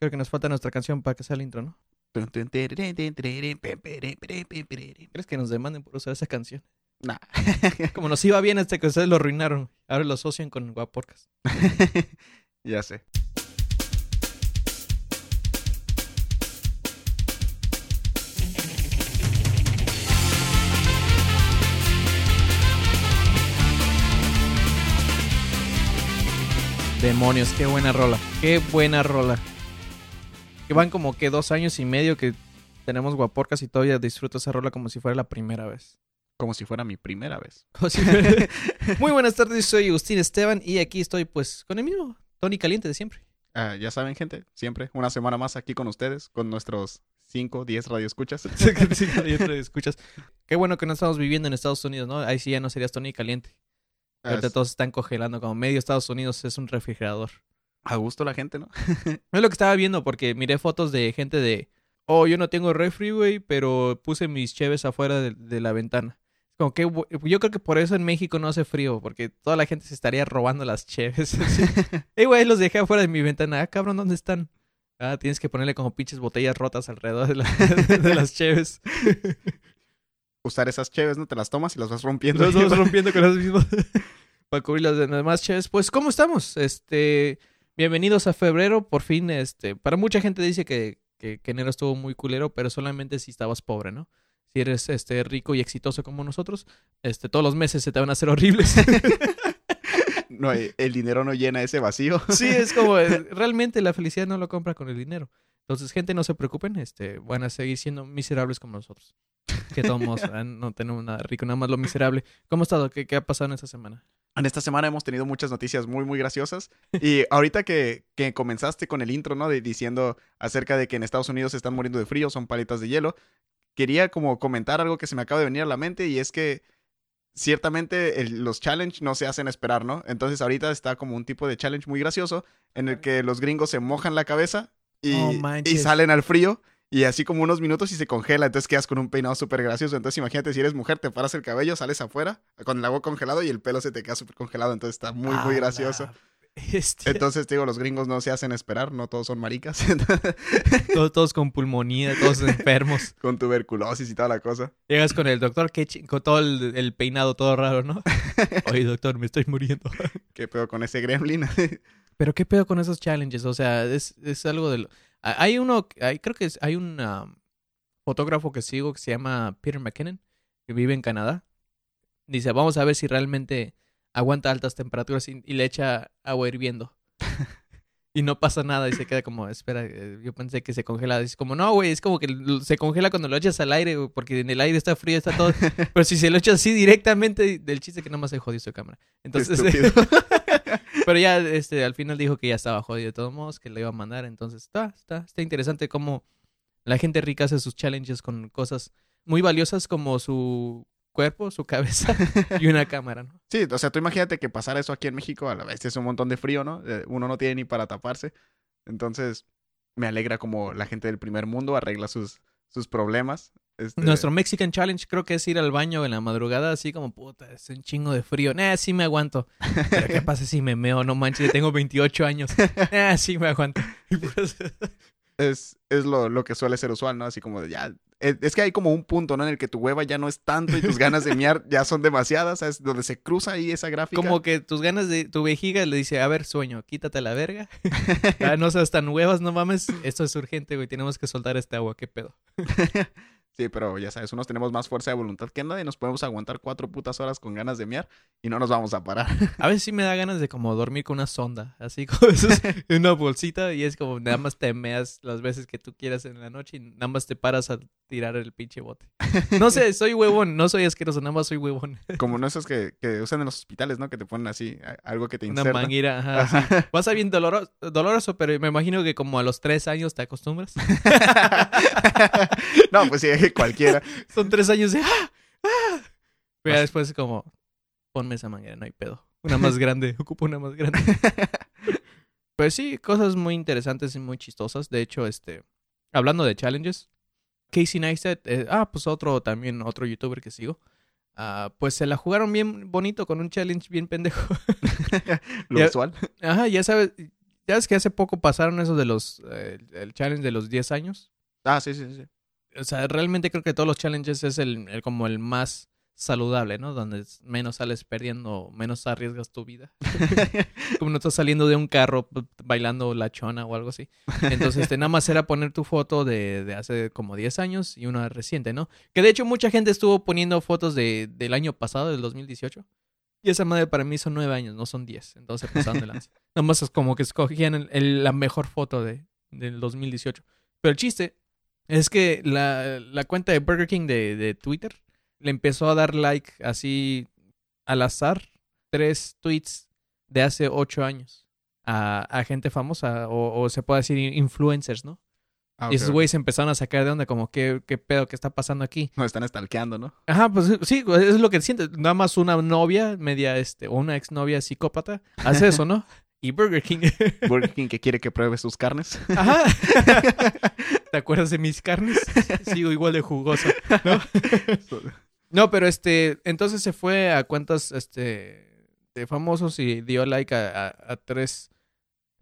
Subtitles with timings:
[0.00, 1.76] Creo que nos falta nuestra canción para que sea el intro, ¿no?
[5.12, 6.62] ¿Crees que nos demanden por usar esa canción?
[7.02, 7.18] Nah.
[7.94, 9.70] Como nos iba bien hasta que ustedes lo arruinaron.
[9.88, 11.28] Ahora lo asocian con Guaporcas.
[12.64, 13.02] ya sé.
[27.02, 28.18] Demonios, qué buena rola.
[28.40, 29.38] Qué buena rola.
[30.68, 32.34] Que van como que dos años y medio que
[32.84, 35.98] tenemos Guaporcas y todavía disfruto esa rola como si fuera la primera vez.
[36.36, 37.66] Como si fuera mi primera vez.
[39.00, 42.86] Muy buenas tardes, soy Agustín Esteban y aquí estoy pues con el mismo Tony Caliente
[42.86, 43.20] de siempre.
[43.54, 47.86] Ah, ya saben, gente, siempre una semana más aquí con ustedes, con nuestros 5, 10
[47.88, 48.42] radioescuchas.
[48.54, 49.98] Sí, que sí, que ya te escuchas.
[50.46, 52.18] Qué bueno que no estamos viviendo en Estados Unidos, ¿no?
[52.20, 53.56] Ahí sí ya no serías Tony Caliente.
[54.22, 57.30] Ah, Ahorita es- todos están congelando, como medio Estados Unidos es un refrigerador.
[57.90, 58.68] A gusto la gente, ¿no?
[59.32, 61.68] Es lo que estaba viendo porque miré fotos de gente de,
[62.06, 66.18] oh, yo no tengo refri, güey, pero puse mis cheves afuera de, de la ventana.
[66.58, 69.64] Como que yo creo que por eso en México no hace frío, porque toda la
[69.64, 71.36] gente se estaría robando las cheves.
[72.16, 73.60] Ey, güey, los dejé afuera de mi ventana.
[73.62, 74.50] Ah, cabrón, ¿dónde están?
[74.98, 77.44] Ah, tienes que ponerle como pinches botellas rotas alrededor de, la-
[78.02, 78.80] de las cheves.
[80.42, 81.26] Usar esas cheves, ¿no?
[81.26, 82.44] Te las tomas y las vas rompiendo.
[82.44, 83.66] Los vamos rompiendo con las mismas.
[84.48, 85.68] Para cubrir las demás cheves.
[85.68, 86.56] Pues, ¿cómo estamos?
[86.56, 87.38] Este.
[87.78, 88.88] Bienvenidos a febrero.
[88.88, 89.76] Por fin, este.
[89.76, 93.62] Para mucha gente dice que, que, que enero estuvo muy culero, pero solamente si estabas
[93.62, 94.08] pobre, ¿no?
[94.52, 96.66] Si eres este rico y exitoso como nosotros,
[97.04, 98.74] este, todos los meses se te van a hacer horribles.
[100.30, 102.22] No, eh, el dinero no llena ese vacío.
[102.28, 105.30] sí, es como eh, realmente la felicidad no lo compra con el dinero.
[105.62, 109.16] Entonces, gente, no se preocupen, este, van a seguir siendo miserables como nosotros.
[109.74, 112.24] Que todos no tenemos nada rico, nada más lo miserable.
[112.48, 112.90] ¿Cómo ha estado?
[112.90, 114.04] ¿Qué, qué ha pasado en esta semana?
[114.36, 116.70] En esta semana hemos tenido muchas noticias muy, muy graciosas.
[117.00, 119.48] Y ahorita que, que comenzaste con el intro, ¿no?
[119.48, 122.80] De, diciendo acerca de que en Estados Unidos se están muriendo de frío, son paletas
[122.80, 123.16] de hielo.
[123.74, 126.30] Quería como comentar algo que se me acaba de venir a la mente y es
[126.32, 126.62] que
[127.34, 130.02] ciertamente el- los challenge no se hacen esperar, ¿no?
[130.06, 132.44] Entonces ahorita está como un tipo de challenge muy gracioso
[132.74, 134.72] en el que los gringos se mojan la cabeza
[135.02, 135.32] y, Oh,
[135.64, 136.60] y salen al frío.
[136.90, 139.96] Y así como unos minutos y se congela, entonces quedas con un peinado súper gracioso.
[139.96, 143.42] Entonces imagínate si eres mujer, te paras el cabello, sales afuera con el agua congelado
[143.42, 144.72] y el pelo se te queda súper congelado.
[144.72, 146.10] Entonces está muy, muy A gracioso.
[146.72, 147.12] bestia.
[147.12, 149.84] Entonces, te digo, los gringos no se hacen esperar, no todos son maricas.
[150.94, 153.14] todos, todos con pulmonía, todos enfermos.
[153.20, 154.72] con tuberculosis y toda la cosa.
[154.88, 158.02] Llegas con el doctor, qué chi- con todo el, el peinado todo raro, ¿no?
[158.72, 159.90] Oye, doctor, me estoy muriendo.
[160.32, 161.46] ¿Qué pedo con ese gremlin?
[162.16, 164.88] Pero qué pedo con esos challenges, o sea, es, es algo de lo...
[165.22, 167.34] Ah, Hay uno, hay, creo que es- hay un um,
[168.04, 170.20] fotógrafo que sigo que se llama Peter McKinnon,
[170.66, 171.44] que vive en Canadá.
[172.26, 173.74] Dice, vamos a ver si realmente
[174.12, 176.94] aguanta altas temperaturas y, y le echa agua hirviendo.
[178.14, 181.20] y no pasa nada y se queda como, espera, eh, yo pensé que se congela.
[181.20, 182.28] Dice como, no, güey, es como que
[182.64, 185.52] se congela cuando lo echas al aire, porque en el aire está frío, está todo.
[185.94, 188.72] Pero si se lo echas así directamente, del chiste que nada más se jodió su
[188.72, 188.98] cámara.
[189.24, 189.60] Entonces.
[191.08, 193.80] pero ya este, al final dijo que ya estaba jodido de todos modos, que le
[193.80, 194.26] iba a mandar.
[194.26, 196.22] Entonces está, está, está interesante cómo
[196.84, 198.92] la gente rica hace sus challenges con cosas
[199.24, 202.14] muy valiosas como su cuerpo, su cabeza
[202.60, 203.40] y una cámara, ¿no?
[203.50, 205.96] Sí, o sea, tú imagínate que pasara eso aquí en México, a la vez es
[205.96, 206.82] un montón de frío, ¿no?
[206.86, 208.34] Eh, Uno no tiene ni para taparse.
[208.84, 209.46] Entonces,
[209.96, 213.54] me alegra como la gente del primer mundo arregla sus, sus problemas.
[213.78, 217.12] Este, Nuestro Mexican Challenge creo que es ir al baño en la madrugada así como,
[217.12, 218.52] puta, es un chingo de frío.
[218.52, 219.46] Nah, sí me aguanto.
[219.88, 221.04] Pero ¿qué pasa si me meo?
[221.04, 222.50] No manches, tengo 28 años.
[222.90, 223.80] Nah, sí me aguanto.
[224.34, 224.56] Pues,
[225.36, 227.26] es, es lo, lo que suele ser usual, ¿no?
[227.26, 227.94] Así como de ya.
[228.20, 229.44] Es, es que hay como un punto, ¿no?
[229.44, 231.84] En el que tu hueva ya no es tanto y tus ganas de miar ya
[231.84, 232.82] son demasiadas, ¿sabes?
[232.82, 234.20] Donde se cruza ahí esa gráfica.
[234.20, 237.68] Como que tus ganas de tu vejiga le dice, a ver, sueño, quítate la verga.
[238.40, 239.86] Ah, no seas tan huevas, no mames.
[240.02, 240.88] Esto es urgente, güey.
[240.88, 242.34] Tenemos que soltar este agua, qué pedo.
[243.58, 245.82] Sí, pero ya sabes, unos tenemos más fuerza de voluntad que nadie.
[245.82, 248.08] Nos podemos aguantar cuatro putas horas con ganas de miar
[248.40, 249.26] y no nos vamos a parar.
[249.58, 252.30] A veces sí me da ganas de como dormir con una sonda, así como
[252.88, 256.38] una bolsita y es como nada más te meas las veces que tú quieras en
[256.40, 259.06] la noche y nada más te paras a tirar el pinche bote.
[259.58, 261.98] No sé, soy huevón, no soy asqueroso, nada más soy huevón.
[262.16, 264.08] Como no esos que, que usan en los hospitales, ¿no?
[264.08, 265.82] Que te ponen así, algo que te Una insertan.
[265.82, 266.56] manguera, ajá, sí.
[266.58, 266.88] Ajá.
[266.94, 270.14] Va a ser bien doloro- doloroso, pero me imagino que como a los tres años
[270.14, 270.74] te acostumbras.
[272.92, 274.02] no, pues sí, cualquiera.
[274.32, 275.30] Son tres años de ¡ah!
[275.64, 276.00] ¡ah!
[276.62, 277.52] Pero ya después es como,
[278.12, 279.26] ponme esa manguera, no hay pedo.
[279.42, 280.98] Una más grande, ocupo una más grande.
[282.56, 284.88] Pues sí, cosas muy interesantes y muy chistosas.
[284.88, 285.62] De hecho, este,
[286.12, 287.08] hablando de challenges,
[287.70, 290.80] Casey Neistat, eh, ah, pues otro también, otro youtuber que sigo,
[291.36, 294.40] ah, pues se la jugaron bien bonito con un challenge bien pendejo.
[295.68, 296.12] Lo Ya- usual.
[296.42, 297.12] Ajá, ya sabes,
[297.68, 299.40] Ya ves que hace poco pasaron esos de los.
[299.52, 301.30] eh, el challenge de los 10 años.
[301.64, 302.26] Ah, sí, sí, sí.
[302.80, 306.78] O sea, realmente creo que todos los challenges es el, el- como el más saludable,
[306.78, 306.94] ¿no?
[306.94, 309.92] Donde menos sales perdiendo, menos arriesgas tu vida.
[310.98, 312.28] como no estás saliendo de un carro
[312.64, 314.08] bailando la chona o algo así.
[314.42, 318.06] Entonces, este, nada más era poner tu foto de, de hace como 10 años y
[318.06, 318.88] una reciente, ¿no?
[319.14, 322.84] Que de hecho mucha gente estuvo poniendo fotos de, del año pasado, del 2018.
[323.44, 325.36] Y esa madre para mí son 9 años, no son 10.
[325.36, 326.30] Entonces, pasaron de lanza.
[326.56, 330.42] Nada más es como que escogían el- el- la mejor foto de, del 2018.
[330.80, 331.36] Pero el chiste
[331.88, 335.02] es que la, la cuenta de Burger King de, de Twitter
[335.40, 337.26] le empezó a dar like así
[337.86, 338.52] al azar
[338.90, 339.88] tres tweets
[340.28, 341.46] de hace ocho años
[341.84, 345.20] a, a gente famosa o, o se puede decir influencers, ¿no?
[345.80, 348.50] Ah, y esos güeyes empezaron a sacar de onda como, ¿qué, qué pedo que está
[348.50, 349.12] pasando aquí?
[349.14, 350.12] Nos están stalkeando, ¿no?
[350.26, 351.90] Ajá, pues sí, es lo que sientes.
[351.92, 356.04] Nada más una novia media, este, o una exnovia psicópata hace eso, ¿no?
[356.40, 357.00] Y Burger King.
[357.48, 359.18] Burger King que quiere que pruebe sus carnes.
[359.36, 359.64] Ajá.
[361.10, 362.18] ¿Te acuerdas de mis carnes?
[362.64, 363.68] Sigo igual de jugoso,
[364.04, 364.20] ¿no?
[365.50, 368.68] No, pero este, entonces se fue a cuentas, este,
[369.14, 371.70] de famosos y dio like a, a- a tres.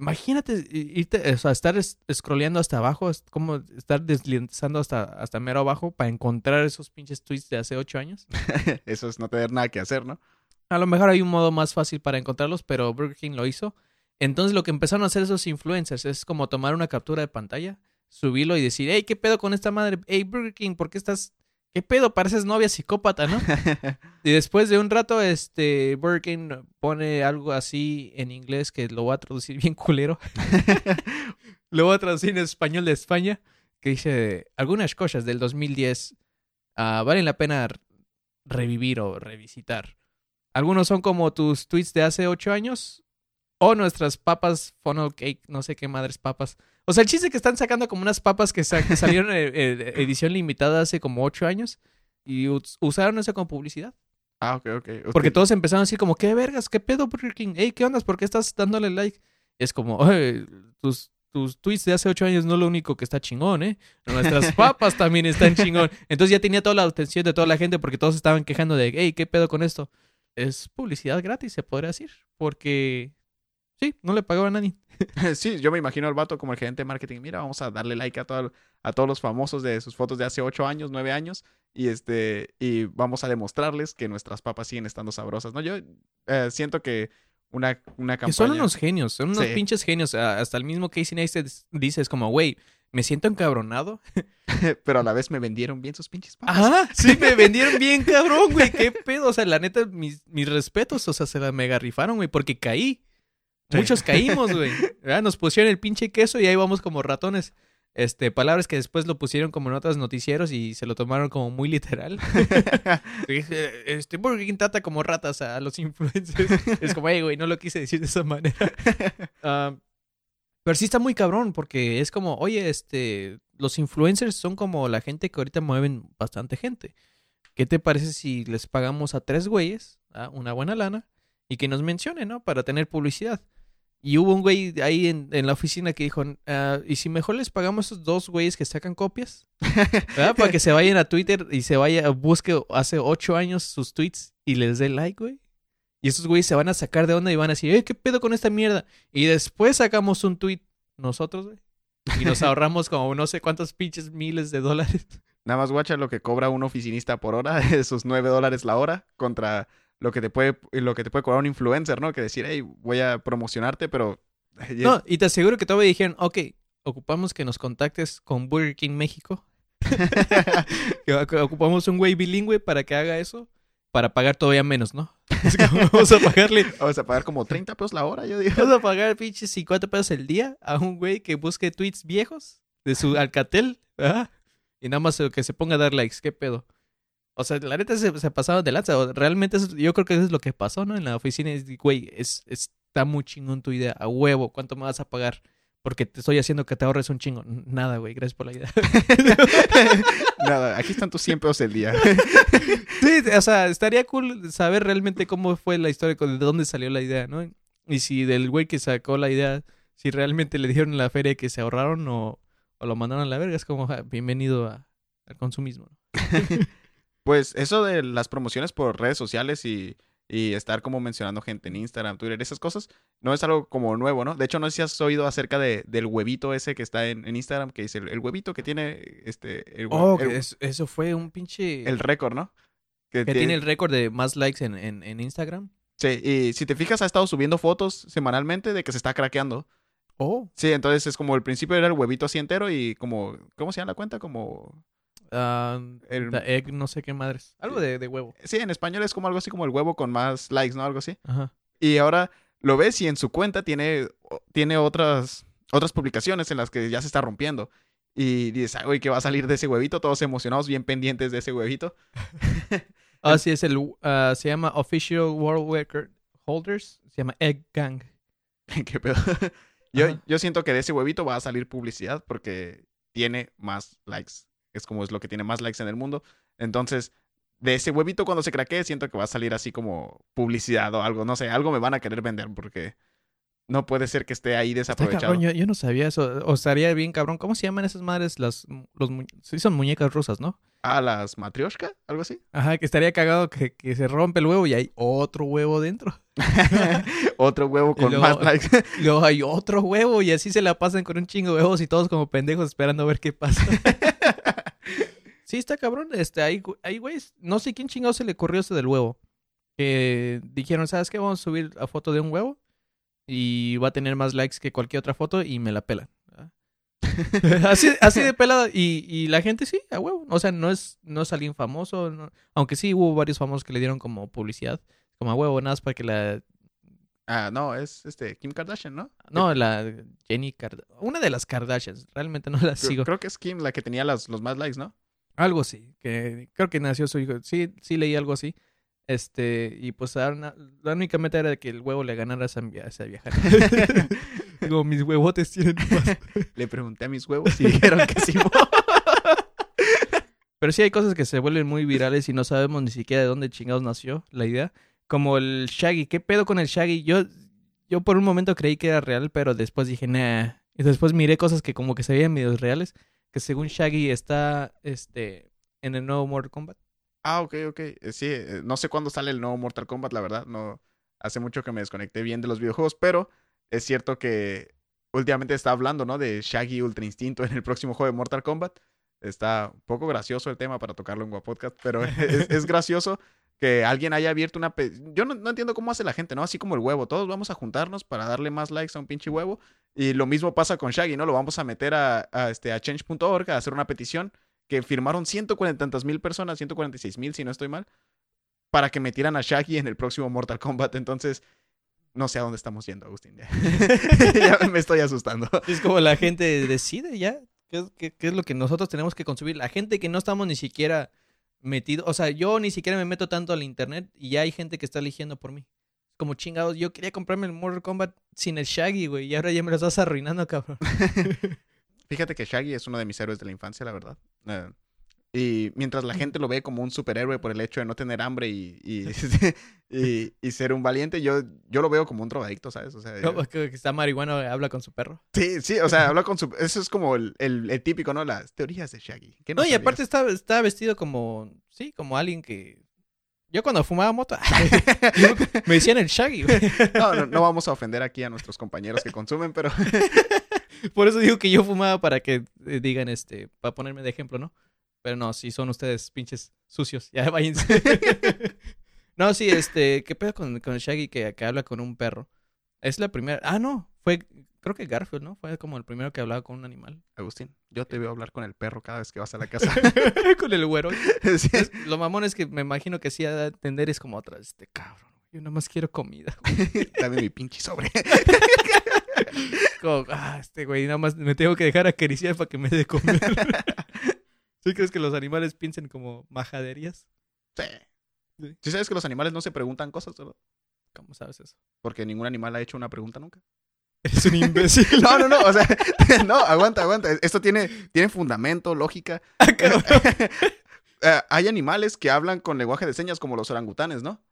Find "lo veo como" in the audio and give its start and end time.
431.83-432.23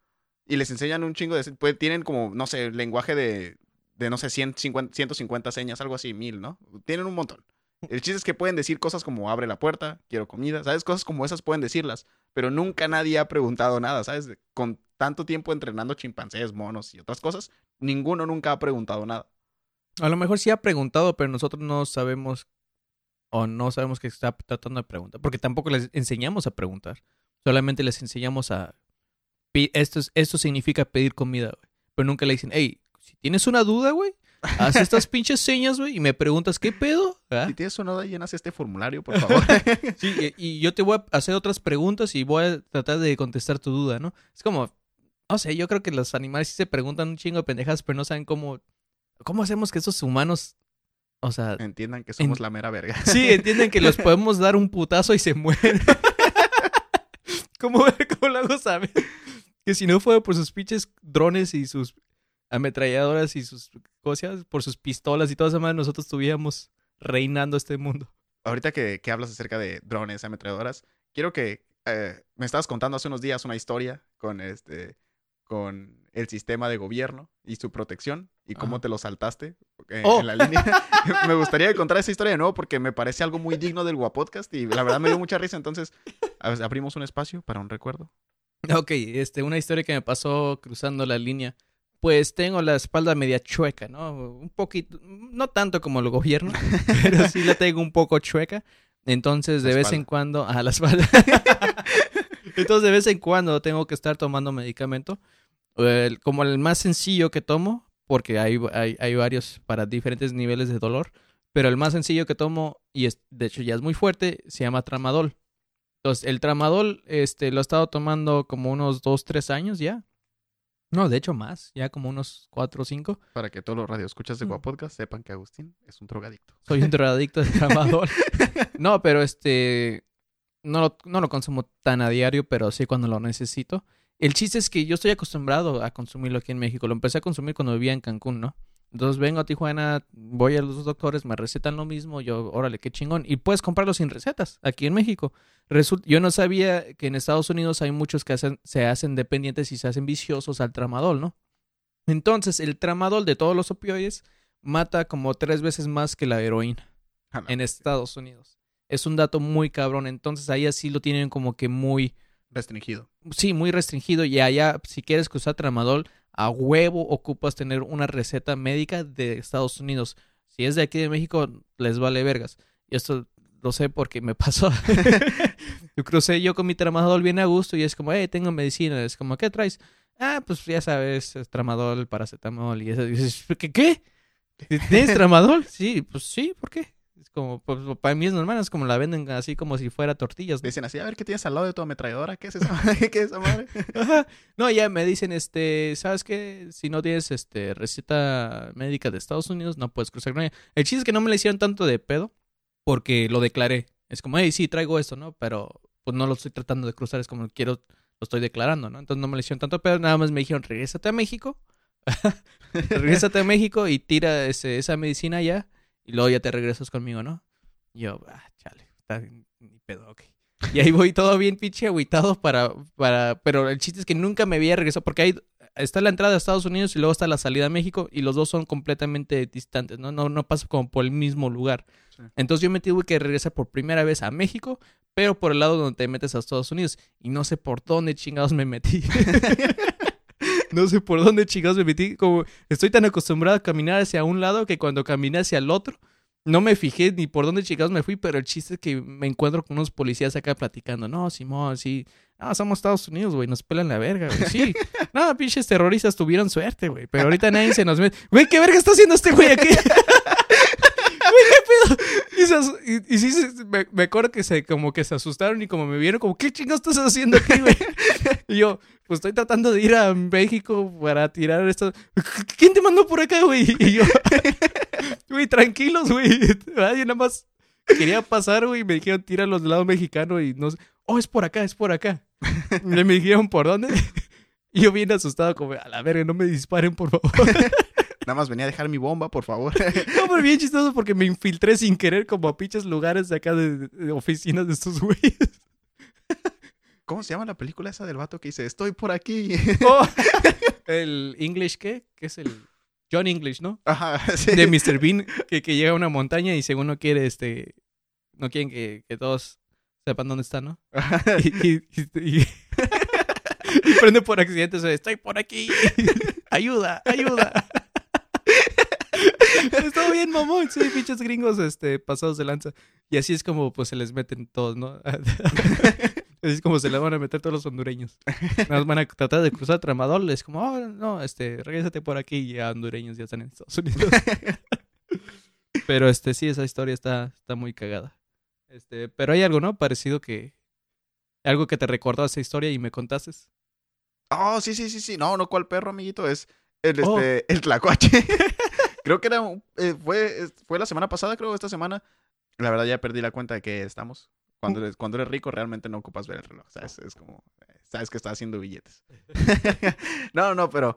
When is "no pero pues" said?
205.16-206.16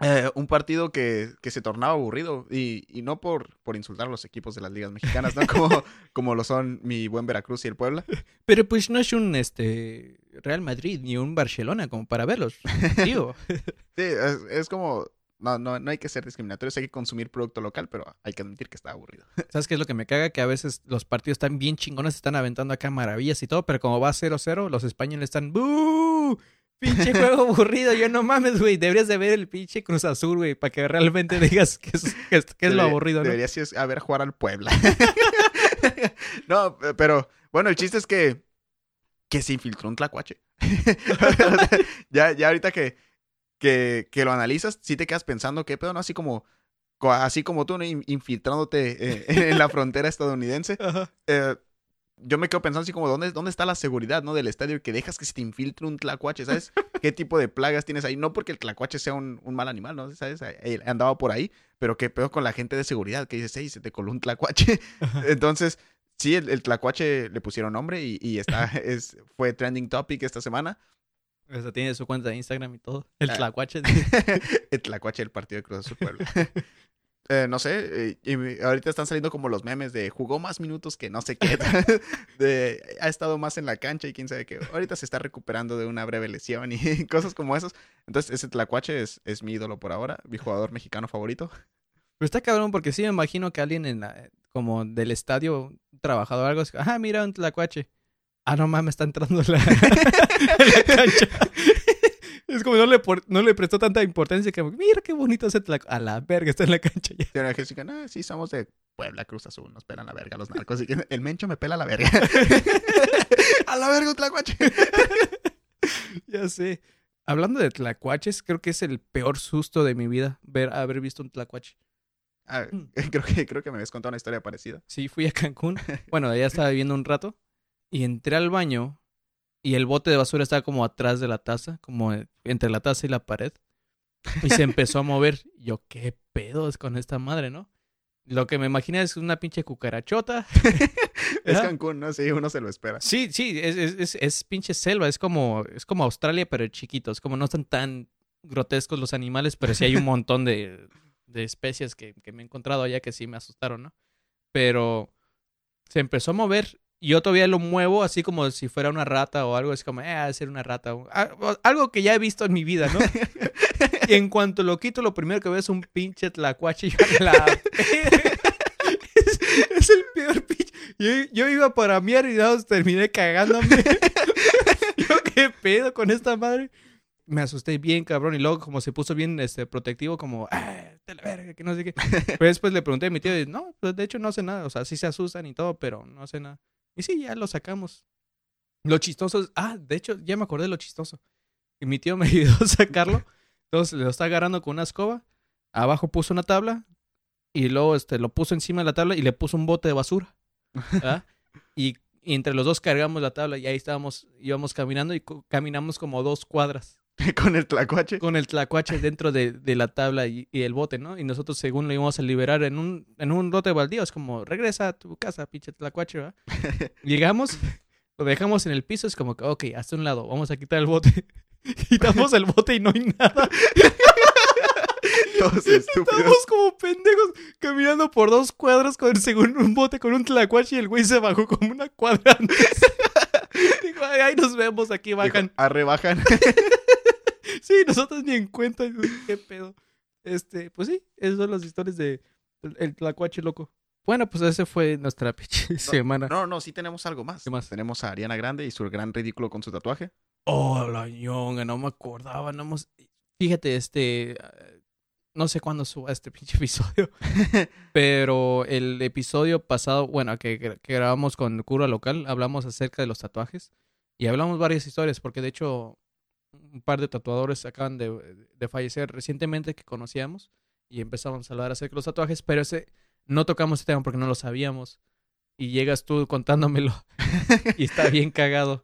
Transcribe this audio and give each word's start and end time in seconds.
eh, 0.00 0.30
un 0.34 0.46
partido 0.46 0.90
que, 0.90 1.34
que 1.42 1.50
se 1.50 1.60
tornaba 1.60 1.92
aburrido 1.92 2.46
y, 2.50 2.84
y 2.88 3.02
no 3.02 3.20
por, 3.20 3.58
por 3.62 3.76
insultar 3.76 4.06
a 4.08 4.10
los 4.10 4.24
equipos 4.24 4.54
de 4.54 4.62
las 4.62 4.72
ligas 4.72 4.90
mexicanas, 4.90 5.36
¿no? 5.36 5.46
Como, 5.46 5.68
como 6.14 6.34
lo 6.34 6.44
son 6.44 6.80
mi 6.82 7.08
buen 7.08 7.26
Veracruz 7.26 7.64
y 7.66 7.68
el 7.68 7.76
Puebla. 7.76 8.04
Pero 8.46 8.66
pues 8.66 8.88
no 8.88 8.98
es 8.98 9.12
un 9.12 9.36
este 9.36 10.18
Real 10.42 10.62
Madrid 10.62 11.00
ni 11.02 11.18
un 11.18 11.34
Barcelona 11.34 11.88
como 11.88 12.06
para 12.06 12.24
verlos. 12.24 12.58
Digo. 13.04 13.34
Sí, 13.48 14.02
es, 14.02 14.40
es 14.50 14.68
como, 14.70 15.06
no, 15.42 15.58
no, 15.58 15.78
no 15.78 15.90
hay 15.90 15.98
que 15.98 16.08
ser 16.08 16.24
discriminatorios, 16.24 16.76
hay 16.76 16.84
que 16.84 16.90
consumir 16.90 17.28
producto 17.30 17.60
local, 17.60 17.88
pero 17.88 18.16
hay 18.22 18.32
que 18.32 18.42
admitir 18.42 18.68
que 18.68 18.76
está 18.76 18.92
aburrido. 18.92 19.26
¿Sabes 19.50 19.66
qué 19.66 19.74
es 19.74 19.80
lo 19.80 19.86
que 19.86 19.94
me 19.94 20.06
caga? 20.06 20.30
Que 20.30 20.40
a 20.40 20.46
veces 20.46 20.82
los 20.86 21.04
partidos 21.04 21.34
están 21.34 21.58
bien 21.58 21.76
chingones, 21.76 22.14
están 22.14 22.36
aventando 22.36 22.72
acá 22.72 22.90
maravillas 22.90 23.42
y 23.42 23.46
todo, 23.48 23.66
pero 23.66 23.80
como 23.80 24.00
va 24.00 24.10
0-0, 24.10 24.70
los 24.70 24.84
españoles 24.84 25.24
están 25.24 25.52
¡Bú! 25.52 26.38
Pinche 26.78 27.12
juego 27.12 27.42
aburrido, 27.42 27.92
yo 27.92 28.08
no 28.08 28.22
mames, 28.22 28.58
güey. 28.60 28.76
Deberías 28.76 29.08
de 29.08 29.16
ver 29.18 29.32
el 29.32 29.48
pinche 29.48 29.84
Cruz 29.84 30.04
Azul, 30.04 30.38
güey, 30.38 30.54
para 30.54 30.70
que 30.70 30.86
realmente 30.88 31.38
digas 31.50 31.78
que 31.78 31.90
es, 31.94 32.14
que 32.30 32.36
es, 32.36 32.44
que 32.46 32.66
es 32.66 32.74
lo 32.74 32.82
aburrido, 32.82 33.18
¿no? 33.20 33.24
Debería 33.24 33.48
sí 33.48 33.60
es- 33.60 33.76
a 33.76 33.84
ver 33.86 33.98
jugar 33.98 34.22
al 34.22 34.32
Puebla. 34.32 34.70
no, 36.48 36.78
pero 36.96 37.28
bueno, 37.52 37.68
el 37.68 37.76
chiste 37.76 37.98
es 37.98 38.06
que, 38.06 38.42
que 39.28 39.42
se 39.42 39.52
infiltró 39.52 39.88
un 39.88 39.96
tlacuache. 39.96 40.40
ya, 42.10 42.32
ya 42.32 42.48
ahorita 42.48 42.70
que, 42.70 42.96
que, 43.62 44.08
que 44.10 44.24
lo 44.24 44.32
analizas, 44.32 44.80
sí 44.82 44.96
te 44.96 45.06
quedas 45.06 45.22
pensando, 45.22 45.64
¿qué 45.64 45.78
pedo? 45.78 45.92
¿No? 45.92 46.00
Así 46.00 46.12
como, 46.14 46.44
co- 46.98 47.12
así 47.12 47.44
como 47.44 47.64
tú, 47.64 47.78
infiltrándote 47.80 48.96
eh, 48.98 49.24
en 49.52 49.56
la 49.58 49.68
frontera 49.68 50.08
estadounidense. 50.08 50.76
Eh, 51.28 51.54
yo 52.16 52.38
me 52.38 52.48
quedo 52.48 52.60
pensando 52.60 52.82
así 52.82 52.92
como, 52.92 53.08
¿dónde, 53.08 53.30
¿dónde 53.30 53.50
está 53.50 53.64
la 53.64 53.76
seguridad, 53.76 54.24
no? 54.24 54.34
Del 54.34 54.48
estadio 54.48 54.82
que 54.82 54.92
dejas 54.92 55.16
que 55.16 55.24
se 55.24 55.32
te 55.32 55.40
infiltre 55.40 55.86
un 55.86 55.96
tlacuache, 55.98 56.44
¿sabes? 56.44 56.72
¿Qué 57.02 57.12
tipo 57.12 57.38
de 57.38 57.46
plagas 57.48 57.84
tienes 57.84 58.04
ahí? 58.04 58.16
No 58.16 58.32
porque 58.32 58.50
el 58.50 58.58
tlacuache 58.58 58.98
sea 58.98 59.14
un, 59.14 59.40
un 59.44 59.54
mal 59.54 59.68
animal, 59.68 59.94
¿no? 59.94 60.10
¿Sabes? 60.12 60.40
Eh, 60.42 60.80
Andaba 60.84 61.16
por 61.18 61.30
ahí, 61.30 61.52
pero 61.78 61.96
qué 61.96 62.10
pedo 62.10 62.32
con 62.32 62.42
la 62.42 62.52
gente 62.52 62.74
de 62.76 62.82
seguridad 62.84 63.28
que 63.28 63.36
dices, 63.36 63.56
hey, 63.56 63.68
se 63.68 63.78
te 63.80 63.92
coló 63.92 64.10
un 64.10 64.20
tlacuache. 64.20 64.80
Entonces, 65.28 65.78
sí, 66.18 66.34
el, 66.34 66.48
el 66.48 66.62
tlacuache 66.62 67.28
le 67.28 67.40
pusieron 67.40 67.72
nombre 67.72 68.02
y, 68.02 68.18
y 68.20 68.38
está, 68.40 68.64
es, 68.66 69.16
fue 69.36 69.52
trending 69.52 69.88
topic 69.88 70.22
esta 70.24 70.40
semana. 70.40 70.78
O 71.50 71.60
sea, 71.62 71.72
tiene 71.72 71.94
su 71.94 72.06
cuenta 72.06 72.28
de 72.30 72.36
Instagram 72.36 72.74
y 72.74 72.78
todo. 72.78 73.06
El 73.18 73.30
Ah. 73.30 73.34
tlacuache. 73.36 73.82
el 74.70 74.82
tlacuache 74.82 75.22
del 75.22 75.30
partido 75.30 75.58
de 75.58 75.62
Cruz 75.62 75.80
Azul 75.80 75.96
Puebla. 75.96 76.24
Eh, 77.28 77.46
no 77.48 77.60
sé, 77.60 78.10
eh, 78.10 78.18
y 78.24 78.60
ahorita 78.62 78.90
están 78.90 79.06
saliendo 79.06 79.30
como 79.30 79.48
los 79.48 79.62
memes 79.62 79.92
de 79.92 80.10
jugó 80.10 80.40
más 80.40 80.58
minutos 80.58 80.96
que 80.96 81.08
no 81.08 81.22
sé 81.22 81.36
qué, 81.36 81.56
de 82.38 82.82
ha 83.00 83.08
estado 83.08 83.38
más 83.38 83.58
en 83.58 83.64
la 83.64 83.76
cancha 83.76 84.08
y 84.08 84.12
quién 84.12 84.26
sabe 84.28 84.44
qué. 84.44 84.58
Ahorita 84.72 84.96
se 84.96 85.06
está 85.06 85.20
recuperando 85.20 85.78
de 85.78 85.86
una 85.86 86.04
breve 86.04 86.26
lesión 86.28 86.72
y 86.72 87.06
cosas 87.06 87.32
como 87.32 87.56
esas. 87.56 87.74
Entonces, 88.08 88.32
ese 88.32 88.48
Tlacuache 88.48 89.00
es, 89.00 89.20
es 89.24 89.44
mi 89.44 89.52
ídolo 89.52 89.78
por 89.78 89.92
ahora, 89.92 90.18
mi 90.28 90.36
jugador 90.36 90.72
mexicano 90.72 91.06
favorito. 91.06 91.48
Pero 92.18 92.26
está 92.26 92.40
cabrón 92.40 92.72
porque 92.72 92.92
sí 92.92 93.02
me 93.02 93.08
imagino 93.08 93.52
que 93.52 93.60
alguien 93.60 93.86
en 93.86 94.00
la, 94.00 94.28
como 94.52 94.84
del 94.84 95.12
estadio, 95.12 95.66
un 95.92 96.00
trabajador 96.00 96.46
o 96.46 96.48
algo, 96.48 96.62
es, 96.62 96.72
ah, 96.74 96.98
mira 96.98 97.22
un 97.24 97.32
tlacuache. 97.32 97.88
Ah, 98.44 98.56
no 98.56 98.66
mames, 98.66 98.92
está 98.92 99.04
entrando 99.04 99.40
en 99.40 99.52
la, 99.52 99.58
en 99.58 99.64
la 100.74 100.84
cancha. 100.84 101.28
Es 102.48 102.62
como 102.64 102.76
no 102.76 102.86
le, 102.86 102.98
por- 102.98 103.22
no 103.28 103.40
le 103.40 103.54
prestó 103.54 103.78
tanta 103.78 104.02
importancia 104.02 104.50
que, 104.52 104.62
mira 104.62 105.00
qué 105.02 105.12
bonito 105.12 105.46
ese 105.46 105.60
tlacuache. 105.60 105.94
A 105.94 106.00
la 106.00 106.20
verga, 106.20 106.50
está 106.50 106.64
en 106.64 106.70
la 106.72 106.78
cancha 106.80 107.14
ya. 107.16 107.54
Que 107.54 107.62
dicen, 107.62 107.86
no, 107.86 108.08
sí, 108.08 108.22
somos 108.22 108.50
de 108.50 108.68
Puebla, 108.96 109.24
Cruz 109.24 109.46
Azul, 109.46 109.72
nos 109.72 109.84
pelan 109.84 110.06
la 110.06 110.12
verga 110.12 110.36
los 110.36 110.50
narcos. 110.50 110.82
El 111.08 111.20
mencho 111.20 111.46
me 111.48 111.56
pela 111.56 111.76
la 111.76 111.84
verga. 111.86 112.10
A 113.68 113.76
la 113.76 113.88
verga, 113.88 114.10
un 114.10 114.16
Tlacuache. 114.16 114.56
Ya 116.26 116.48
sé. 116.48 116.80
Hablando 117.24 117.60
de 117.60 117.70
tlacuaches, 117.70 118.42
creo 118.42 118.60
que 118.60 118.70
es 118.70 118.82
el 118.82 118.98
peor 118.98 119.38
susto 119.38 119.84
de 119.84 119.94
mi 119.94 120.08
vida 120.08 120.40
ver 120.42 120.72
haber 120.74 121.00
visto 121.00 121.22
un 121.22 121.30
tlacuache. 121.30 121.78
Ah, 122.46 122.66
creo, 123.10 123.22
que, 123.22 123.46
creo 123.46 123.62
que 123.62 123.70
me 123.70 123.76
habías 123.76 123.90
contado 123.90 124.10
una 124.10 124.16
historia 124.16 124.42
parecida. 124.42 124.82
Sí, 124.86 125.08
fui 125.08 125.26
a 125.26 125.30
Cancún. 125.30 125.78
Bueno, 126.10 126.28
allá 126.28 126.46
estaba 126.46 126.68
viviendo 126.70 126.94
un 126.94 127.04
rato. 127.04 127.36
Y 127.92 128.04
entré 128.04 128.34
al 128.34 128.50
baño. 128.50 128.98
Y 129.62 129.74
el 129.74 129.86
bote 129.86 130.10
de 130.10 130.16
basura 130.16 130.42
estaba 130.42 130.62
como 130.62 130.84
atrás 130.84 131.20
de 131.20 131.28
la 131.28 131.38
taza. 131.38 131.78
Como 131.82 132.12
entre 132.42 132.70
la 132.70 132.80
taza 132.80 133.06
y 133.06 133.10
la 133.10 133.24
pared. 133.24 133.52
Y 134.42 134.50
se 134.50 134.62
empezó 134.62 134.98
a 134.98 135.02
mover. 135.02 135.42
Yo, 135.58 135.84
¿qué 135.88 136.16
pedos 136.32 136.78
con 136.78 136.96
esta 136.96 137.20
madre, 137.20 137.50
no? 137.50 137.70
Lo 138.24 138.46
que 138.46 138.58
me 138.58 138.66
imaginé 138.66 139.02
es 139.02 139.16
una 139.16 139.36
pinche 139.38 139.62
cucarachota. 139.62 140.46
Es. 141.44 141.60
Cancún, 141.60 141.98
¿no? 141.98 142.12
Sí, 142.12 142.30
uno 142.30 142.48
se 142.50 142.60
lo 142.60 142.68
espera. 142.68 143.00
Sí, 143.00 143.32
sí, 143.32 143.58
es, 143.60 143.76
es, 143.76 143.96
es, 143.98 144.14
es 144.14 144.44
pinche 144.44 144.74
selva. 144.74 145.08
Es 145.08 145.18
como, 145.18 145.64
es 145.74 145.84
como 145.84 146.04
Australia, 146.04 146.46
pero 146.46 146.66
chiquitos. 146.68 147.20
Como 147.20 147.36
no 147.36 147.46
están 147.46 147.64
tan 147.64 148.08
grotescos 148.44 149.00
los 149.00 149.12
animales, 149.12 149.56
pero 149.56 149.74
sí 149.74 149.84
hay 149.84 149.96
un 149.96 150.04
montón 150.04 150.44
de, 150.44 150.88
de 151.26 151.44
especies 151.44 151.96
que, 151.96 152.14
que 152.22 152.30
me 152.30 152.42
he 152.42 152.44
encontrado 152.44 152.82
allá 152.82 153.00
que 153.00 153.10
sí 153.10 153.26
me 153.26 153.36
asustaron, 153.36 153.82
¿no? 153.82 153.94
Pero 154.52 155.12
se 155.88 156.00
empezó 156.00 156.30
a 156.30 156.34
mover 156.34 156.80
yo 157.08 157.20
todavía 157.20 157.48
lo 157.48 157.58
muevo 157.58 158.02
así 158.02 158.22
como 158.22 158.50
si 158.50 158.68
fuera 158.68 158.88
una 158.88 159.04
rata 159.04 159.44
o 159.46 159.56
algo. 159.56 159.72
Es 159.72 159.82
como, 159.82 160.00
eh, 160.00 160.26
de 160.26 160.32
ser 160.34 160.48
una 160.48 160.62
rata. 160.62 160.94
ah, 161.10 161.30
Algo 161.62 161.90
que 161.90 162.02
ya 162.02 162.14
he 162.14 162.18
visto 162.18 162.44
en 162.44 162.52
mi 162.52 162.64
vida, 162.64 162.88
¿no? 162.92 163.00
y 164.08 164.14
en 164.14 164.28
cuanto 164.28 164.62
lo 164.62 164.78
quito, 164.78 165.02
lo 165.02 165.12
primero 165.12 165.40
que 165.40 165.48
veo 165.48 165.58
es 165.58 165.68
un 165.68 165.82
pinche 165.92 166.30
tlacuache. 166.30 166.88
y 166.88 167.22
la 167.22 167.32
es, 169.14 169.40
es 169.70 169.90
el 169.90 170.04
peor 170.14 170.42
pinche. 170.42 170.72
Yo, 170.98 171.08
yo 171.32 171.48
iba 171.48 171.74
para 171.74 172.00
miar 172.00 172.24
y 172.26 172.36
terminé 172.68 173.10
cagándome. 173.10 173.68
yo, 174.96 175.16
¿qué 175.34 175.50
pedo 175.50 175.92
con 175.92 176.10
esta 176.10 176.36
madre? 176.36 176.70
Me 177.26 177.40
asusté 177.40 177.78
bien, 177.78 178.04
cabrón. 178.04 178.34
Y 178.34 178.38
luego, 178.38 178.60
como 178.60 178.80
se 178.80 178.92
puso 178.92 179.14
bien 179.16 179.40
este, 179.40 179.66
protectivo, 179.66 180.16
como, 180.16 180.48
ah, 180.52 180.84
te 181.04 181.16
la 181.16 181.22
verga, 181.22 181.54
que 181.54 181.64
no 181.64 181.74
sé 181.74 181.82
qué. 181.82 181.92
Pero 181.92 182.46
después 182.46 182.72
le 182.72 182.82
pregunté 182.82 183.06
a 183.06 183.10
mi 183.10 183.18
tío, 183.18 183.36
y, 183.36 183.46
no, 183.46 183.74
pues 183.80 183.96
de 183.96 184.04
hecho 184.04 184.20
no 184.20 184.28
hace 184.28 184.42
nada. 184.42 184.64
O 184.66 184.70
sea, 184.70 184.84
sí 184.84 184.96
se 184.96 185.06
asustan 185.08 185.46
y 185.46 185.54
todo, 185.54 185.78
pero 185.78 186.04
no 186.06 186.22
hace 186.22 186.38
nada. 186.38 186.60
Y 186.96 187.02
sí, 187.02 187.20
ya 187.22 187.34
lo 187.34 187.46
sacamos. 187.46 188.04
Lo 188.84 188.98
chistoso 188.98 189.40
es, 189.40 189.52
ah, 189.54 189.76
de 189.78 189.96
hecho, 189.96 190.18
ya 190.22 190.36
me 190.36 190.44
acordé 190.44 190.64
de 190.64 190.68
lo 190.68 190.76
chistoso. 190.76 191.20
Y 191.80 191.86
mi 191.86 191.98
tío 191.98 192.16
me 192.16 192.26
ayudó 192.28 192.52
a 192.60 192.66
sacarlo. 192.66 193.24
Entonces 193.70 193.98
lo 193.98 194.08
está 194.08 194.24
agarrando 194.24 194.62
con 194.62 194.72
una 194.72 194.82
escoba. 194.82 195.24
Abajo 195.72 196.08
puso 196.08 196.34
una 196.34 196.42
tabla. 196.42 196.86
Y 197.54 197.68
luego 197.68 197.96
este, 197.96 198.18
lo 198.18 198.30
puso 198.30 198.54
encima 198.54 198.80
de 198.80 198.86
la 198.86 198.94
tabla 198.94 199.16
y 199.16 199.22
le 199.22 199.32
puso 199.32 199.56
un 199.56 199.66
bote 199.66 199.88
de 199.88 199.94
basura. 199.94 200.36
y, 201.76 201.94
y 202.22 202.34
entre 202.34 202.54
los 202.54 202.64
dos 202.64 202.80
cargamos 202.80 203.20
la 203.20 203.32
tabla 203.32 203.58
y 203.58 203.66
ahí 203.66 203.76
estábamos, 203.76 204.26
íbamos 204.38 204.72
caminando 204.72 205.14
y 205.14 205.22
caminamos 205.48 205.98
como 205.98 206.22
dos 206.22 206.46
cuadras 206.46 207.01
Con 207.36 207.56
el 207.56 207.66
Tlacuache. 207.66 208.18
con 208.18 208.36
el 208.36 208.46
tlacuache 208.46 208.98
dentro 208.98 209.32
de, 209.32 209.52
de 209.52 209.76
la 209.76 209.88
tabla 209.88 210.26
y, 210.26 210.48
y 210.52 210.62
el 210.62 210.72
bote, 210.74 210.98
¿no? 210.98 211.18
Y 211.18 211.24
nosotros 211.24 211.58
según 211.58 211.86
lo 211.88 211.94
íbamos 211.94 212.18
a 212.18 212.22
liberar 212.22 212.62
en 212.62 212.78
un, 212.78 213.06
en 213.18 213.32
un 213.32 213.50
lote 213.50 213.72
baldío, 213.72 214.02
es 214.02 214.12
como, 214.12 214.44
regresa 214.44 214.88
a 214.88 214.92
tu 214.92 215.16
casa, 215.16 215.46
pinche 215.46 215.72
tlacuache, 215.72 216.18
¿verdad? 216.18 216.34
Llegamos, 217.02 217.58
lo 218.18 218.24
dejamos 218.24 218.66
en 218.66 218.72
el 218.72 218.82
piso, 218.84 219.06
es 219.06 219.16
como 219.16 219.36
que, 219.36 219.44
ok, 219.44 219.64
hasta 219.76 219.96
un 219.96 220.04
lado, 220.04 220.26
vamos 220.26 220.50
a 220.50 220.56
quitar 220.56 220.78
el 220.78 220.86
bote. 220.86 221.26
Quitamos 221.88 222.32
el 222.32 222.44
bote 222.44 222.74
y 222.74 222.80
no 222.80 222.90
hay 222.94 223.14
nada. 223.18 223.48
Todos 225.38 225.66
estúpidos. 225.66 226.18
Estamos 226.18 226.46
como 226.48 226.76
pendejos 226.78 227.32
caminando 227.58 228.10
por 228.10 228.30
dos 228.30 228.52
cuadras 228.52 228.96
con 228.96 229.16
según 229.16 229.56
un 229.56 229.74
bote 229.74 229.98
con 229.98 230.12
un 230.12 230.24
tlacuache 230.24 230.76
y 230.76 230.78
el 230.80 230.88
güey 230.88 231.04
se 231.04 231.18
bajó 231.18 231.46
como 231.46 231.70
una 231.70 231.88
cuadra 231.88 232.36
antes. 232.38 232.68
Digo, 233.82 234.00
"Ay, 234.04 234.20
ahí 234.20 234.34
nos 234.36 234.56
vemos, 234.56 234.90
aquí 234.90 235.14
bajan. 235.14 235.46
Dijo, 235.46 235.54
Arre, 235.56 235.84
bajan. 235.84 236.22
Sí, 237.62 237.84
nosotros 237.86 238.24
ni 238.24 238.34
en 238.34 238.48
cuenta. 238.48 238.84
¿Qué 239.26 239.36
pedo? 239.36 239.74
Este, 240.24 240.70
pues 240.70 240.88
sí, 240.88 241.02
esas 241.16 241.38
son 241.38 241.50
las 241.50 241.64
historias 241.64 241.96
de 241.96 242.20
el, 242.62 242.76
el 242.78 242.94
tlacuache 242.94 243.40
loco. 243.40 243.70
Bueno, 244.04 244.28
pues 244.28 244.42
ese 244.42 244.66
fue 244.66 244.98
nuestra 244.98 245.32
pinche 245.36 245.78
semana. 245.78 246.26
No, 246.28 246.46
no, 246.46 246.60
sí 246.60 246.72
tenemos 246.72 247.06
algo 247.06 247.24
más. 247.24 247.44
¿Qué 247.44 247.50
más? 247.50 247.68
Tenemos 247.68 248.02
a 248.02 248.10
Ariana 248.10 248.36
Grande 248.36 248.66
y 248.66 248.70
su 248.70 248.88
gran 248.90 249.14
ridículo 249.14 249.48
con 249.48 249.62
su 249.62 249.70
tatuaje. 249.70 250.10
Oh, 250.44 250.88
la 250.88 251.08
ñonga, 251.08 251.64
no 251.64 251.78
me 251.78 251.86
acordaba, 251.86 252.52
no 252.52 252.62
hemos... 252.62 252.88
Fíjate, 253.40 253.76
este... 253.76 254.36
No 255.34 255.48
sé 255.48 255.60
cuándo 255.60 255.84
suba 255.84 256.12
este 256.12 256.30
pinche 256.30 256.56
episodio. 256.56 257.10
pero 257.92 258.66
el 258.66 259.00
episodio 259.00 259.64
pasado, 259.64 260.06
bueno, 260.08 260.36
que, 260.38 260.78
que 260.82 260.92
grabamos 260.92 261.36
con 261.36 261.62
Cura 261.62 261.86
Local, 261.86 262.26
hablamos 262.26 262.66
acerca 262.66 263.02
de 263.02 263.06
los 263.06 263.20
tatuajes. 263.20 263.72
Y 264.18 264.26
hablamos 264.26 264.58
varias 264.58 264.86
historias, 264.86 265.20
porque 265.20 265.40
de 265.40 265.48
hecho 265.48 265.98
un 266.52 266.82
par 266.82 267.00
de 267.00 267.08
tatuadores 267.08 267.64
acaban 267.66 267.98
de, 267.98 268.46
de 268.56 268.68
fallecer 268.68 269.10
recientemente 269.10 269.74
que 269.74 269.84
conocíamos. 269.84 270.50
Y 270.88 271.00
empezamos 271.00 271.50
a 271.50 271.54
hablar 271.54 271.72
acerca 271.72 271.92
de 271.94 271.96
los 271.96 272.04
tatuajes, 272.04 272.42
pero 272.42 272.60
ese 272.60 272.86
no 273.26 273.46
tocamos 273.46 273.80
ese 273.80 273.86
tema 273.86 274.02
porque 274.02 274.18
no 274.18 274.26
lo 274.26 274.34
sabíamos. 274.34 275.00
Y 275.56 275.70
llegas 275.70 276.04
tú 276.04 276.26
contándomelo. 276.26 276.92
y 277.78 277.84
está 277.84 278.10
bien 278.10 278.30
cagado. 278.30 278.82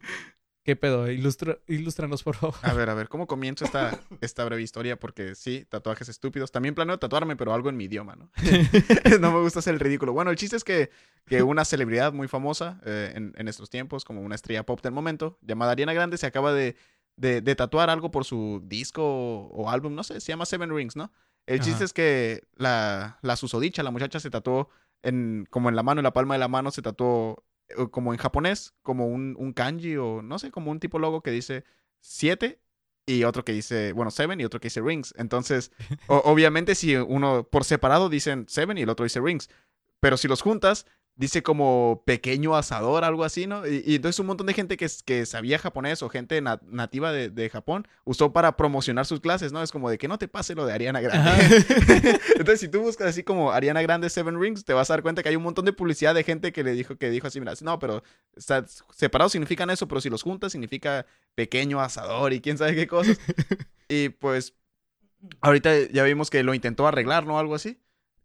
¿Qué 0.63 0.75
pedo? 0.75 1.09
Ilustra, 1.09 1.57
ilústranos, 1.67 2.21
por 2.21 2.35
favor. 2.35 2.55
A 2.61 2.73
ver, 2.73 2.89
a 2.89 2.93
ver, 2.93 3.09
¿cómo 3.09 3.25
comienzo 3.25 3.65
esta, 3.65 3.99
esta 4.21 4.43
breve 4.45 4.61
historia? 4.61 4.99
Porque 4.99 5.33
sí, 5.33 5.65
tatuajes 5.67 6.09
estúpidos. 6.09 6.51
También 6.51 6.75
planeo 6.75 6.99
tatuarme, 6.99 7.35
pero 7.35 7.53
algo 7.53 7.69
en 7.69 7.77
mi 7.77 7.85
idioma, 7.85 8.15
¿no? 8.15 8.29
no 9.19 9.31
me 9.31 9.39
gusta 9.39 9.59
hacer 9.59 9.73
el 9.73 9.79
ridículo. 9.79 10.13
Bueno, 10.13 10.29
el 10.31 10.37
chiste 10.37 10.57
es 10.57 10.63
que, 10.63 10.91
que 11.25 11.41
una 11.41 11.65
celebridad 11.65 12.13
muy 12.13 12.27
famosa 12.27 12.79
eh, 12.85 13.13
en, 13.15 13.33
en, 13.37 13.47
estos 13.47 13.69
tiempos, 13.69 14.05
como 14.05 14.21
una 14.21 14.35
estrella 14.35 14.63
pop 14.63 14.81
del 14.81 14.91
momento, 14.91 15.39
llamada 15.41 15.71
Ariana 15.71 15.93
Grande, 15.93 16.17
se 16.17 16.27
acaba 16.27 16.53
de, 16.53 16.75
de, 17.19 17.41
de 17.41 17.55
tatuar 17.55 17.89
algo 17.89 18.11
por 18.11 18.23
su 18.23 18.61
disco 18.65 19.03
o, 19.03 19.63
o, 19.63 19.69
álbum, 19.69 19.93
no 19.93 20.03
sé, 20.03 20.21
se 20.21 20.31
llama 20.31 20.45
Seven 20.45 20.73
Rings, 20.73 20.95
¿no? 20.95 21.11
El 21.45 21.61
chiste 21.61 21.83
es 21.83 21.93
que 21.93 22.43
la, 22.57 23.17
la 23.23 23.35
susodicha, 23.35 23.81
la 23.81 23.89
muchacha, 23.89 24.19
se 24.19 24.29
tatuó 24.29 24.69
en, 25.01 25.47
como 25.49 25.69
en 25.69 25.75
la 25.75 25.81
mano, 25.81 25.99
en 25.99 26.03
la 26.03 26.13
palma 26.13 26.35
de 26.35 26.39
la 26.39 26.47
mano, 26.47 26.69
se 26.69 26.83
tatuó 26.83 27.43
como 27.91 28.13
en 28.13 28.19
japonés, 28.19 28.75
como 28.83 29.07
un, 29.07 29.35
un, 29.37 29.53
kanji 29.53 29.97
o 29.97 30.21
no 30.21 30.37
sé, 30.37 30.51
como 30.51 30.69
un 30.69 30.79
tipo 30.79 30.99
logo 30.99 31.21
que 31.21 31.31
dice 31.31 31.63
7 32.01 32.59
y 33.07 33.23
otro 33.23 33.43
que 33.43 33.51
dice, 33.51 33.93
bueno, 33.93 34.11
7 34.11 34.35
y 34.37 34.45
otro 34.45 34.59
que 34.59 34.67
dice 34.67 34.81
rings. 34.81 35.13
Entonces, 35.17 35.71
o, 36.07 36.17
obviamente 36.17 36.75
si 36.75 36.95
uno 36.95 37.43
por 37.43 37.63
separado 37.63 38.09
dicen 38.09 38.45
7 38.47 38.73
y 38.77 38.81
el 38.83 38.89
otro 38.89 39.03
dice 39.03 39.19
rings, 39.19 39.49
pero 39.99 40.17
si 40.17 40.27
los 40.27 40.41
juntas, 40.41 40.85
dice 41.19 41.43
como 41.43 42.01
pequeño 42.05 42.55
asador, 42.55 43.03
algo 43.03 43.25
así, 43.25 43.45
¿no? 43.45 43.67
Y, 43.67 43.83
y 43.85 43.95
entonces 43.95 44.21
un 44.21 44.27
montón 44.27 44.47
de 44.47 44.53
gente 44.53 44.77
que, 44.77 44.87
que 45.03 45.25
sabía 45.25 45.59
japonés 45.59 46.01
o 46.01 46.07
gente 46.07 46.39
na 46.39 46.61
nativa 46.65 47.11
de, 47.11 47.29
de, 47.29 47.49
Japón 47.49 47.85
usó 48.05 48.31
para 48.31 48.55
promocionar 48.55 49.05
sus 49.05 49.19
clases, 49.19 49.51
¿no? 49.51 49.61
Es 49.61 49.69
como 49.73 49.89
de 49.89 49.97
que 49.97 50.07
no 50.07 50.17
te 50.17 50.29
pase 50.29 50.55
lo 50.55 50.65
de 50.65 50.71
Ariana 50.71 51.01
Grande. 51.01 51.57
entonces, 52.35 52.61
si 52.61 52.69
tú 52.69 52.79
buscas 52.79 53.07
así 53.07 53.23
como 53.23 53.51
Ariana 53.51 53.81
Grande 53.81 54.09
Seven 54.09 54.39
Rings, 54.39 54.63
te 54.63 54.71
vas 54.71 54.89
a 54.89 54.93
dar 54.93 55.01
cuenta 55.01 55.21
que 55.21 55.27
hay 55.27 55.35
un 55.35 55.43
montón 55.43 55.65
de 55.65 55.73
publicidad 55.73 56.15
de 56.15 56.23
gente 56.23 56.53
que 56.53 56.63
le 56.63 56.71
dijo, 56.71 56.95
que 56.95 57.09
dijo 57.09 57.27
así, 57.27 57.41
mira, 57.41 57.51
no, 57.63 57.79
pero 57.79 58.01
separados 58.95 59.33
significan 59.33 59.69
eso, 59.69 59.89
pero 59.89 59.99
si 59.99 60.09
los 60.09 60.23
juntas 60.23 60.53
significa 60.53 61.05
pequeño 61.35 61.81
asador 61.81 62.31
y 62.31 62.39
quién 62.39 62.57
sabe 62.57 62.75
qué 62.75 62.87
cosas. 62.87 63.19
y 63.89 64.07
pues, 64.07 64.53
ahorita 65.41 65.89
ya 65.91 66.03
vimos 66.05 66.29
que 66.29 66.43
lo 66.43 66.53
intentó 66.53 66.87
arreglar, 66.87 67.25
¿no? 67.25 67.39
Algo 67.39 67.55
así. 67.55 67.77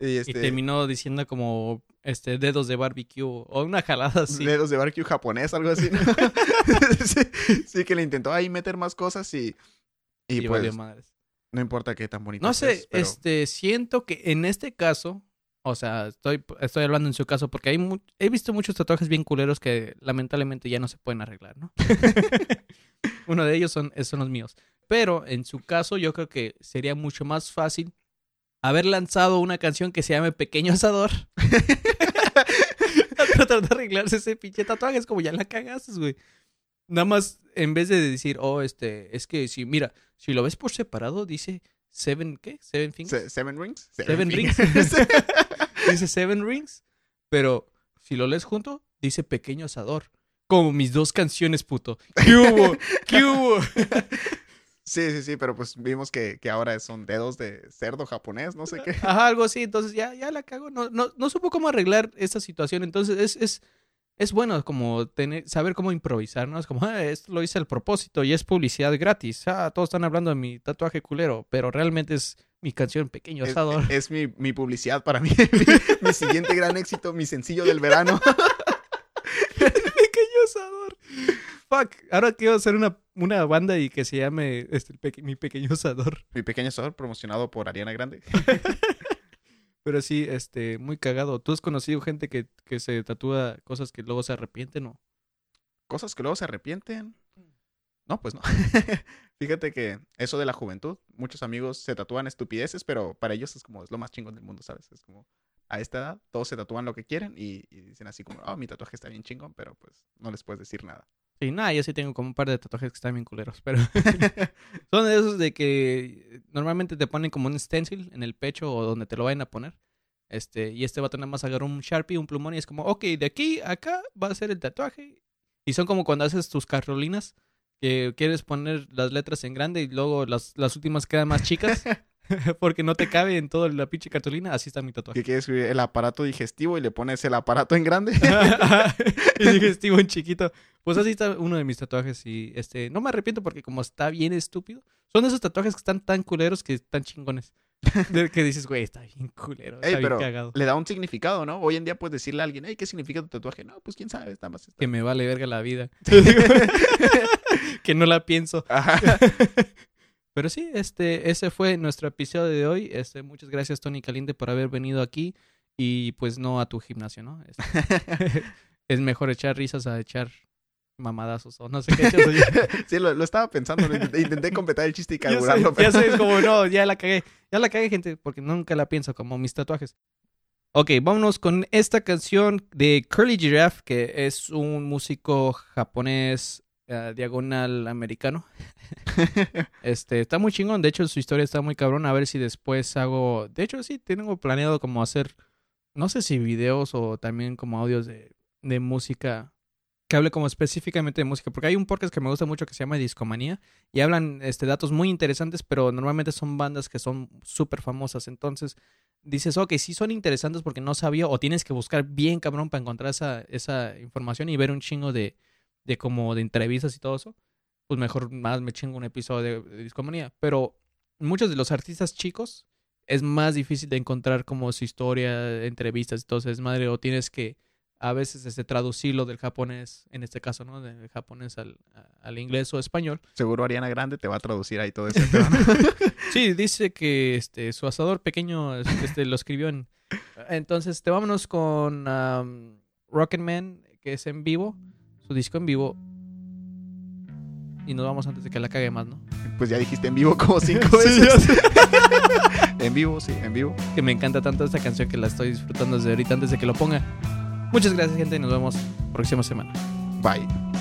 Y, 0.08 0.18
este... 0.18 0.30
y, 0.32 0.34
terminó 0.34 0.86
diciendo 0.86 1.26
como 1.26 1.82
este 2.02 2.38
dedos 2.38 2.68
de 2.68 2.76
barbecue 2.76 3.22
o 3.22 3.64
una 3.64 3.82
jalada 3.82 4.22
así. 4.22 4.44
Dedos 4.44 4.70
de 4.70 4.76
barbecue 4.76 5.04
japonés, 5.04 5.54
algo 5.54 5.70
así. 5.70 5.90
¿no? 5.90 5.98
sí, 7.04 7.20
sí, 7.66 7.84
que 7.84 7.94
le 7.94 8.02
intentó 8.02 8.32
ahí 8.32 8.48
meter 8.48 8.76
más 8.76 8.94
cosas 8.94 9.32
y. 9.34 9.54
Y, 10.28 10.44
y 10.44 10.48
pues. 10.48 10.74
No 11.52 11.60
importa 11.60 11.94
qué 11.94 12.08
tan 12.08 12.24
bonito. 12.24 12.44
No 12.44 12.52
sé, 12.52 12.72
es, 12.72 12.86
pero... 12.90 13.02
este, 13.02 13.46
siento 13.46 14.04
que 14.04 14.22
en 14.26 14.44
este 14.44 14.74
caso. 14.74 15.22
O 15.66 15.74
sea, 15.74 16.08
estoy, 16.08 16.44
estoy 16.60 16.84
hablando 16.84 17.08
en 17.08 17.14
su 17.14 17.24
caso 17.24 17.48
porque 17.48 17.70
hay 17.70 17.78
mu 17.78 17.96
he 18.18 18.28
visto 18.28 18.52
muchos 18.52 18.74
tatuajes 18.74 19.08
bien 19.08 19.24
culeros 19.24 19.60
que 19.60 19.96
lamentablemente 19.98 20.68
ya 20.68 20.78
no 20.78 20.88
se 20.88 20.98
pueden 20.98 21.22
arreglar, 21.22 21.56
¿no? 21.56 21.72
Uno 23.26 23.46
de 23.46 23.56
ellos 23.56 23.72
son, 23.72 23.90
son 24.02 24.20
los 24.20 24.28
míos. 24.28 24.56
Pero 24.88 25.26
en 25.26 25.46
su 25.46 25.60
caso 25.60 25.96
yo 25.96 26.12
creo 26.12 26.28
que 26.28 26.54
sería 26.60 26.94
mucho 26.94 27.24
más 27.24 27.50
fácil 27.50 27.94
haber 28.64 28.86
lanzado 28.86 29.40
una 29.40 29.58
canción 29.58 29.92
que 29.92 30.02
se 30.02 30.14
llame 30.14 30.32
Pequeño 30.32 30.72
Asador. 30.72 31.10
a 31.36 31.36
tratar 33.34 33.60
de 33.60 33.68
arreglarse 33.70 34.16
ese 34.16 34.36
pinche 34.36 34.64
tatuaje. 34.64 34.96
Es 34.96 35.04
como 35.04 35.20
ya 35.20 35.32
la 35.32 35.44
cagaste, 35.44 35.92
güey. 35.92 36.16
Nada 36.88 37.04
más, 37.04 37.40
en 37.54 37.74
vez 37.74 37.90
de 37.90 38.00
decir, 38.00 38.38
oh, 38.40 38.62
este, 38.62 39.14
es 39.14 39.26
que 39.26 39.48
si, 39.48 39.66
mira, 39.66 39.92
si 40.16 40.32
lo 40.32 40.42
ves 40.42 40.56
por 40.56 40.72
separado, 40.72 41.26
dice 41.26 41.60
Seven, 41.90 42.38
¿qué? 42.38 42.58
Seven 42.62 42.94
Fingers. 42.94 43.24
Se 43.24 43.30
seven 43.30 43.60
Rings. 43.60 43.90
Seven, 43.92 44.16
seven 44.16 44.30
Rings. 44.30 44.56
dice 45.90 46.08
Seven 46.08 46.46
Rings. 46.46 46.84
Pero 47.28 47.70
si 48.00 48.16
lo 48.16 48.26
lees 48.26 48.44
junto, 48.44 48.82
dice 48.98 49.24
Pequeño 49.24 49.66
Asador. 49.66 50.10
Como 50.46 50.72
mis 50.72 50.94
dos 50.94 51.12
canciones, 51.12 51.64
puto. 51.64 51.98
¿Qué 52.14 52.34
hubo? 52.34 52.78
¿Qué 53.06 53.24
hubo? 53.24 53.60
Sí, 54.84 55.10
sí, 55.12 55.22
sí, 55.22 55.36
pero 55.38 55.56
pues 55.56 55.76
vimos 55.76 56.10
que, 56.10 56.38
que, 56.38 56.50
ahora 56.50 56.78
son 56.78 57.06
dedos 57.06 57.38
de 57.38 57.66
cerdo 57.70 58.04
japonés, 58.04 58.54
no 58.54 58.66
sé 58.66 58.82
qué. 58.84 58.90
Ajá, 58.90 59.28
algo 59.28 59.42
así, 59.42 59.62
entonces 59.62 59.94
ya, 59.94 60.12
ya 60.14 60.30
la 60.30 60.42
cago. 60.42 60.70
No, 60.70 60.90
no, 60.90 61.10
no 61.16 61.30
supo 61.30 61.48
cómo 61.48 61.68
arreglar 61.68 62.10
esta 62.16 62.38
situación, 62.38 62.82
entonces 62.82 63.18
es, 63.18 63.36
es, 63.36 63.62
es 64.18 64.32
bueno 64.32 64.62
como 64.62 65.08
tener, 65.08 65.48
saber 65.48 65.74
cómo 65.74 65.90
improvisar, 65.90 66.48
¿no? 66.48 66.58
Es 66.58 66.66
como, 66.66 66.84
ah, 66.84 67.02
esto 67.02 67.32
lo 67.32 67.42
hice 67.42 67.56
al 67.56 67.66
propósito 67.66 68.24
y 68.24 68.34
es 68.34 68.44
publicidad 68.44 68.96
gratis. 68.98 69.48
Ah, 69.48 69.70
todos 69.70 69.86
están 69.86 70.04
hablando 70.04 70.28
de 70.28 70.36
mi 70.36 70.58
tatuaje 70.58 71.00
culero, 71.00 71.46
pero 71.48 71.70
realmente 71.70 72.14
es 72.14 72.36
mi 72.60 72.72
canción 72.72 73.08
Pequeño 73.08 73.44
Asador. 73.44 73.84
Es, 73.84 73.90
es 73.90 74.10
mi, 74.10 74.26
mi, 74.36 74.52
publicidad 74.52 75.02
para 75.02 75.18
mí, 75.18 75.30
mi, 75.30 75.64
mi 76.08 76.12
siguiente 76.12 76.54
gran 76.54 76.76
éxito, 76.76 77.14
mi 77.14 77.24
sencillo 77.24 77.64
del 77.64 77.80
verano. 77.80 78.20
Pequeño 79.58 80.38
Asador. 80.44 80.96
Fuck, 81.74 81.96
ahora 82.12 82.32
quiero 82.32 82.54
hacer 82.54 82.76
una, 82.76 82.98
una 83.14 83.44
banda 83.46 83.78
y 83.78 83.88
que 83.88 84.04
se 84.04 84.18
llame 84.18 84.68
este, 84.70 84.94
peque 84.94 85.22
Mi 85.22 85.34
Pequeño 85.34 85.72
Asador. 85.72 86.24
Mi 86.32 86.42
Pequeño 86.42 86.68
Asador, 86.68 86.94
promocionado 86.94 87.50
por 87.50 87.68
Ariana 87.68 87.92
Grande. 87.92 88.22
Pero 89.82 90.00
sí, 90.00 90.24
este, 90.28 90.78
muy 90.78 90.96
cagado. 90.98 91.40
¿Tú 91.40 91.52
has 91.52 91.60
conocido 91.60 92.00
gente 92.00 92.28
que, 92.28 92.48
que 92.64 92.78
se 92.78 93.02
tatúa 93.02 93.56
cosas 93.64 93.90
que 93.90 94.02
luego 94.02 94.22
se 94.22 94.32
arrepienten 94.32 94.86
o? 94.86 95.00
¿Cosas 95.88 96.14
que 96.14 96.22
luego 96.22 96.36
se 96.36 96.44
arrepienten? 96.44 97.16
No, 98.06 98.20
pues 98.20 98.34
no. 98.34 98.40
Fíjate 99.40 99.72
que 99.72 99.98
eso 100.16 100.38
de 100.38 100.46
la 100.46 100.52
juventud, 100.52 100.98
muchos 101.08 101.42
amigos 101.42 101.78
se 101.78 101.94
tatúan 101.96 102.26
estupideces, 102.26 102.84
pero 102.84 103.14
para 103.14 103.34
ellos 103.34 103.56
es 103.56 103.62
como, 103.62 103.82
es 103.82 103.90
lo 103.90 103.98
más 103.98 104.10
chingón 104.10 104.36
del 104.36 104.44
mundo, 104.44 104.62
¿sabes? 104.62 104.92
Es 104.92 105.02
como, 105.02 105.26
a 105.68 105.80
esta 105.80 105.98
edad, 105.98 106.20
todos 106.30 106.48
se 106.48 106.56
tatúan 106.56 106.84
lo 106.84 106.94
que 106.94 107.04
quieren 107.04 107.34
y, 107.36 107.64
y 107.68 107.80
dicen 107.80 108.06
así 108.06 108.22
como, 108.22 108.40
oh, 108.42 108.56
mi 108.56 108.66
tatuaje 108.66 108.94
está 108.94 109.08
bien 109.08 109.22
chingón, 109.22 109.54
pero 109.54 109.74
pues 109.74 110.04
no 110.18 110.30
les 110.30 110.44
puedes 110.44 110.60
decir 110.60 110.84
nada. 110.84 111.08
Sí, 111.44 111.50
nada, 111.50 111.74
yo 111.74 111.82
sí 111.82 111.92
tengo 111.92 112.14
como 112.14 112.28
un 112.28 112.34
par 112.34 112.48
de 112.48 112.56
tatuajes 112.56 112.90
que 112.90 112.94
están 112.94 113.12
bien 113.12 113.26
culeros, 113.26 113.60
pero 113.60 113.76
son 114.90 115.04
de 115.04 115.14
esos 115.14 115.38
de 115.38 115.52
que 115.52 116.40
normalmente 116.52 116.96
te 116.96 117.06
ponen 117.06 117.30
como 117.30 117.48
un 117.48 117.60
stencil 117.60 118.10
en 118.14 118.22
el 118.22 118.34
pecho 118.34 118.74
o 118.74 118.82
donde 118.82 119.04
te 119.04 119.14
lo 119.14 119.24
vayan 119.24 119.42
a 119.42 119.50
poner. 119.50 119.78
Este, 120.30 120.72
y 120.72 120.84
este 120.84 121.02
va 121.02 121.08
a 121.08 121.10
tener 121.10 121.26
más 121.26 121.44
agarrar 121.44 121.68
un 121.68 121.80
Sharpie, 121.80 122.16
un 122.16 122.26
plumón 122.26 122.54
y 122.54 122.56
es 122.56 122.64
como, 122.64 122.84
ok, 122.84 123.04
de 123.18 123.26
aquí 123.26 123.60
a 123.60 123.72
acá 123.72 124.00
va 124.20 124.28
a 124.28 124.34
ser 124.34 124.52
el 124.52 124.58
tatuaje. 124.58 125.20
Y 125.66 125.74
son 125.74 125.84
como 125.84 126.04
cuando 126.04 126.24
haces 126.24 126.48
tus 126.48 126.64
carolinas, 126.64 127.34
que 127.82 128.14
quieres 128.16 128.42
poner 128.42 128.88
las 128.90 129.12
letras 129.12 129.44
en 129.44 129.52
grande 129.52 129.82
y 129.82 129.88
luego 129.88 130.24
las, 130.24 130.56
las 130.56 130.76
últimas 130.76 131.06
quedan 131.06 131.28
más 131.28 131.42
chicas. 131.42 131.84
Porque 132.58 132.82
no 132.82 132.94
te 132.94 133.08
cabe 133.08 133.36
en 133.36 133.48
toda 133.48 133.68
la 133.68 133.86
pinche 133.86 134.10
cartulina. 134.10 134.52
Así 134.52 134.68
está 134.68 134.82
mi 134.82 134.92
tatuaje. 134.92 135.20
¿Qué 135.20 135.24
quieres 135.24 135.44
escribir? 135.44 135.66
El 135.66 135.80
aparato 135.80 136.24
digestivo 136.24 136.78
y 136.78 136.80
le 136.80 136.90
pones 136.90 137.24
el 137.24 137.34
aparato 137.34 137.76
en 137.76 137.84
grande. 137.84 138.12
el 139.38 139.52
digestivo 139.52 139.98
en 139.98 140.06
chiquito. 140.06 140.52
Pues 140.82 140.98
así 140.98 141.10
está 141.10 141.30
uno 141.38 141.56
de 141.56 141.64
mis 141.64 141.76
tatuajes. 141.76 142.24
Y 142.26 142.52
este, 142.56 142.90
no 142.90 143.00
me 143.00 143.08
arrepiento 143.08 143.42
porque 143.42 143.62
como 143.62 143.80
está 143.80 144.10
bien 144.10 144.32
estúpido. 144.32 144.82
Son 145.12 145.24
esos 145.24 145.40
tatuajes 145.40 145.74
que 145.74 145.78
están 145.78 146.00
tan 146.00 146.22
culeros 146.22 146.62
que 146.62 146.74
están 146.74 147.04
chingones. 147.04 147.54
que 148.32 148.42
dices, 148.42 148.66
güey, 148.66 148.82
está 148.82 149.00
bien 149.00 149.28
culero. 149.28 149.76
Está 149.76 149.88
Ey, 149.88 149.94
bien 149.96 150.02
pero 150.02 150.18
cagado. 150.18 150.52
le 150.54 150.64
da 150.64 150.74
un 150.74 150.86
significado, 150.86 151.44
¿no? 151.46 151.60
Hoy 151.60 151.76
en 151.76 151.84
día 151.84 151.94
puedes 151.96 152.12
decirle 152.12 152.40
a 152.42 152.44
alguien, 152.44 152.64
hey, 152.64 152.76
¿qué 152.76 152.86
significa 152.86 153.20
tu 153.20 153.28
tatuaje? 153.28 153.62
No, 153.62 153.78
pues 153.80 153.96
quién 153.96 154.08
sabe, 154.08 154.32
está 154.32 154.48
más. 154.48 154.62
Está... 154.66 154.78
Que 154.78 154.86
me 154.86 155.02
vale 155.02 155.26
verga 155.26 155.46
la 155.46 155.60
vida. 155.62 155.90
que 157.82 157.94
no 157.94 158.06
la 158.06 158.24
pienso. 158.24 158.64
Ajá. 158.68 159.00
Pero 160.34 160.48
sí, 160.50 160.68
este, 160.74 161.30
ese 161.30 161.50
fue 161.50 161.76
nuestro 161.76 162.08
episodio 162.08 162.46
de 162.46 162.66
hoy. 162.66 162.90
Este, 162.92 163.22
muchas 163.22 163.48
gracias, 163.48 163.80
Tony 163.80 164.02
Caliente, 164.02 164.34
por 164.34 164.50
haber 164.50 164.68
venido 164.68 165.00
aquí. 165.00 165.34
Y 165.76 166.12
pues 166.12 166.38
no 166.38 166.60
a 166.60 166.68
tu 166.68 166.80
gimnasio, 166.80 167.22
¿no? 167.22 167.42
Este, 167.46 167.62
es 168.88 169.00
mejor 169.00 169.30
echar 169.30 169.56
risas 169.56 169.86
a 169.86 169.98
echar 169.98 170.30
mamadazos 170.96 171.60
o 171.60 171.68
no 171.68 171.82
sé 171.82 171.92
qué. 171.96 172.10
sí, 172.86 172.98
lo, 172.98 173.14
lo, 173.14 173.24
estaba 173.24 173.48
pensando. 173.48 173.86
Intenté 173.86 174.50
completar 174.52 174.86
el 174.86 174.92
chiste 174.92 175.14
y 175.14 175.18
carburarlo. 175.18 175.72
Pero... 175.74 175.90
Ya 175.90 176.00
sé, 176.00 176.18
como 176.18 176.40
no, 176.40 176.66
ya 176.66 176.84
la 176.84 176.96
cagué. 176.96 177.22
Ya 177.52 177.60
la 177.60 177.68
cagué, 177.68 177.88
gente, 177.88 178.16
porque 178.16 178.40
nunca 178.40 178.74
la 178.74 178.88
pienso 178.88 179.14
como 179.14 179.38
mis 179.38 179.54
tatuajes. 179.54 179.96
Ok, 180.72 180.90
vámonos 181.00 181.38
con 181.38 181.66
esta 181.70 182.00
canción 182.00 182.66
de 182.74 183.06
Curly 183.08 183.38
Giraffe, 183.38 183.82
que 183.84 184.26
es 184.26 184.50
un 184.50 184.82
músico 184.82 185.52
japonés 185.52 186.63
Uh, 186.86 187.14
diagonal 187.14 187.88
americano. 187.88 188.44
este, 189.82 190.20
está 190.20 190.38
muy 190.38 190.52
chingón. 190.52 190.82
De 190.82 190.88
hecho, 190.88 191.08
su 191.08 191.18
historia 191.18 191.44
está 191.44 191.62
muy 191.62 191.74
cabrón. 191.74 192.04
A 192.04 192.12
ver 192.12 192.26
si 192.26 192.38
después 192.38 192.96
hago. 192.96 193.48
De 193.48 193.62
hecho, 193.62 193.82
sí, 193.82 193.98
tengo 193.98 194.36
planeado 194.36 194.80
como 194.80 195.02
hacer. 195.02 195.34
No 195.94 196.08
sé 196.08 196.20
si 196.20 196.38
videos 196.38 196.94
o 196.94 197.16
también 197.16 197.56
como 197.56 197.78
audios 197.78 198.04
de, 198.06 198.32
de 198.62 198.80
música 198.80 199.54
que 200.08 200.16
hable 200.16 200.30
como 200.30 200.46
específicamente 200.46 201.20
de 201.20 201.24
música, 201.24 201.50
porque 201.50 201.68
hay 201.68 201.76
un 201.76 201.86
podcast 201.86 202.12
que 202.12 202.20
me 202.20 202.28
gusta 202.28 202.44
mucho 202.44 202.66
que 202.66 202.74
se 202.74 202.80
llama 202.80 202.96
Discomanía 202.96 203.60
y 203.92 204.00
hablan 204.00 204.40
este, 204.42 204.66
datos 204.66 204.92
muy 204.92 205.08
interesantes, 205.08 205.62
pero 205.62 205.92
normalmente 205.92 206.32
son 206.32 206.58
bandas 206.58 206.88
que 206.88 206.98
son 206.98 207.30
súper 207.42 207.80
famosas. 207.80 208.28
Entonces 208.28 208.76
dices, 209.22 209.56
ok, 209.56 209.72
sí 209.78 209.94
son 209.94 210.10
interesantes 210.10 210.62
porque 210.62 210.82
no 210.82 210.94
sabía, 210.94 211.26
o 211.26 211.38
tienes 211.38 211.64
que 211.64 211.72
buscar 211.72 212.04
bien 212.04 212.40
cabrón 212.40 212.68
para 212.68 212.82
encontrar 212.82 213.10
esa, 213.10 213.40
esa 213.48 213.98
información 213.98 214.50
y 214.50 214.56
ver 214.58 214.70
un 214.70 214.80
chingo 214.80 215.12
de, 215.12 215.36
de 215.84 215.98
como 215.98 216.34
de 216.34 216.40
entrevistas 216.40 216.96
y 216.96 216.98
todo 216.98 217.16
eso. 217.16 217.34
Pues 217.86 218.00
mejor 218.00 218.30
más 218.30 218.60
me 218.60 218.72
chingo 218.72 218.96
un 218.96 219.04
episodio 219.04 219.62
de, 219.62 219.76
de 219.76 219.84
Discomanía. 219.84 220.32
Pero 220.40 220.78
muchos 221.18 221.50
de 221.50 221.56
los 221.56 221.70
artistas 221.70 222.14
chicos 222.14 222.66
es 223.06 223.22
más 223.22 223.54
difícil 223.54 223.88
de 223.88 223.96
encontrar 223.96 224.44
como 224.44 224.72
su 224.72 224.84
historia, 224.84 225.64
entrevistas, 225.64 226.22
entonces 226.22 226.60
madre, 226.60 226.88
o 226.88 226.98
tienes 226.98 227.30
que 227.30 227.56
a 228.00 228.12
veces 228.12 228.44
este, 228.44 228.64
traducirlo 228.64 229.24
del 229.24 229.38
japonés, 229.38 230.06
en 230.10 230.22
este 230.22 230.40
caso, 230.40 230.64
¿no? 230.64 230.82
Del 230.82 231.08
japonés 231.08 231.56
al, 231.58 231.78
al 232.20 232.38
inglés 232.38 232.72
o 232.74 232.78
español. 232.78 233.20
Seguro 233.32 233.64
Ariana 233.64 233.88
Grande 233.88 234.18
te 234.18 234.28
va 234.28 234.36
a 234.36 234.40
traducir 234.40 234.80
ahí 234.80 234.92
todo 234.92 235.08
eso. 235.08 235.20
Sí, 236.32 236.52
dice 236.52 236.92
que 236.92 237.36
este, 237.36 237.72
su 237.72 237.86
asador 237.86 238.20
pequeño 238.20 238.74
este, 238.76 239.24
lo 239.24 239.36
escribió 239.36 239.68
en... 239.68 239.86
Entonces, 240.48 241.00
te 241.00 241.10
vámonos 241.10 241.46
con 241.46 242.08
um, 242.08 242.80
Rocketman, 243.08 243.86
que 244.00 244.14
es 244.14 244.26
en 244.26 244.42
vivo, 244.42 244.76
su 245.26 245.34
disco 245.34 245.58
en 245.58 245.66
vivo. 245.66 245.96
Y 247.86 247.94
nos 247.94 248.06
vamos 248.06 248.26
antes 248.26 248.44
de 248.44 248.50
que 248.50 248.58
la 248.60 248.68
cague 248.68 248.90
más, 248.90 249.06
¿no? 249.06 249.18
pues 249.58 249.70
ya 249.70 249.78
dijiste 249.78 250.08
en 250.08 250.14
vivo 250.14 250.36
como 250.36 250.60
cinco 250.60 250.98
veces. 250.98 251.48
en 252.78 252.94
vivo, 252.94 253.20
sí, 253.20 253.32
en 253.42 253.52
vivo. 253.52 253.74
Que 253.94 254.02
me 254.02 254.12
encanta 254.12 254.40
tanto 254.40 254.64
esta 254.64 254.78
canción 254.78 255.08
que 255.08 255.16
la 255.16 255.26
estoy 255.26 255.50
disfrutando 255.50 255.96
desde 255.96 256.10
ahorita 256.10 256.34
antes 256.34 256.50
de 256.50 256.58
que 256.58 256.66
lo 256.66 256.74
ponga. 256.74 257.02
Muchas 257.72 257.92
gracias, 257.94 258.16
gente, 258.16 258.36
y 258.36 258.38
nos 258.38 258.50
vemos 258.50 258.76
próxima 259.12 259.42
semana. 259.42 259.72
Bye. 260.22 260.73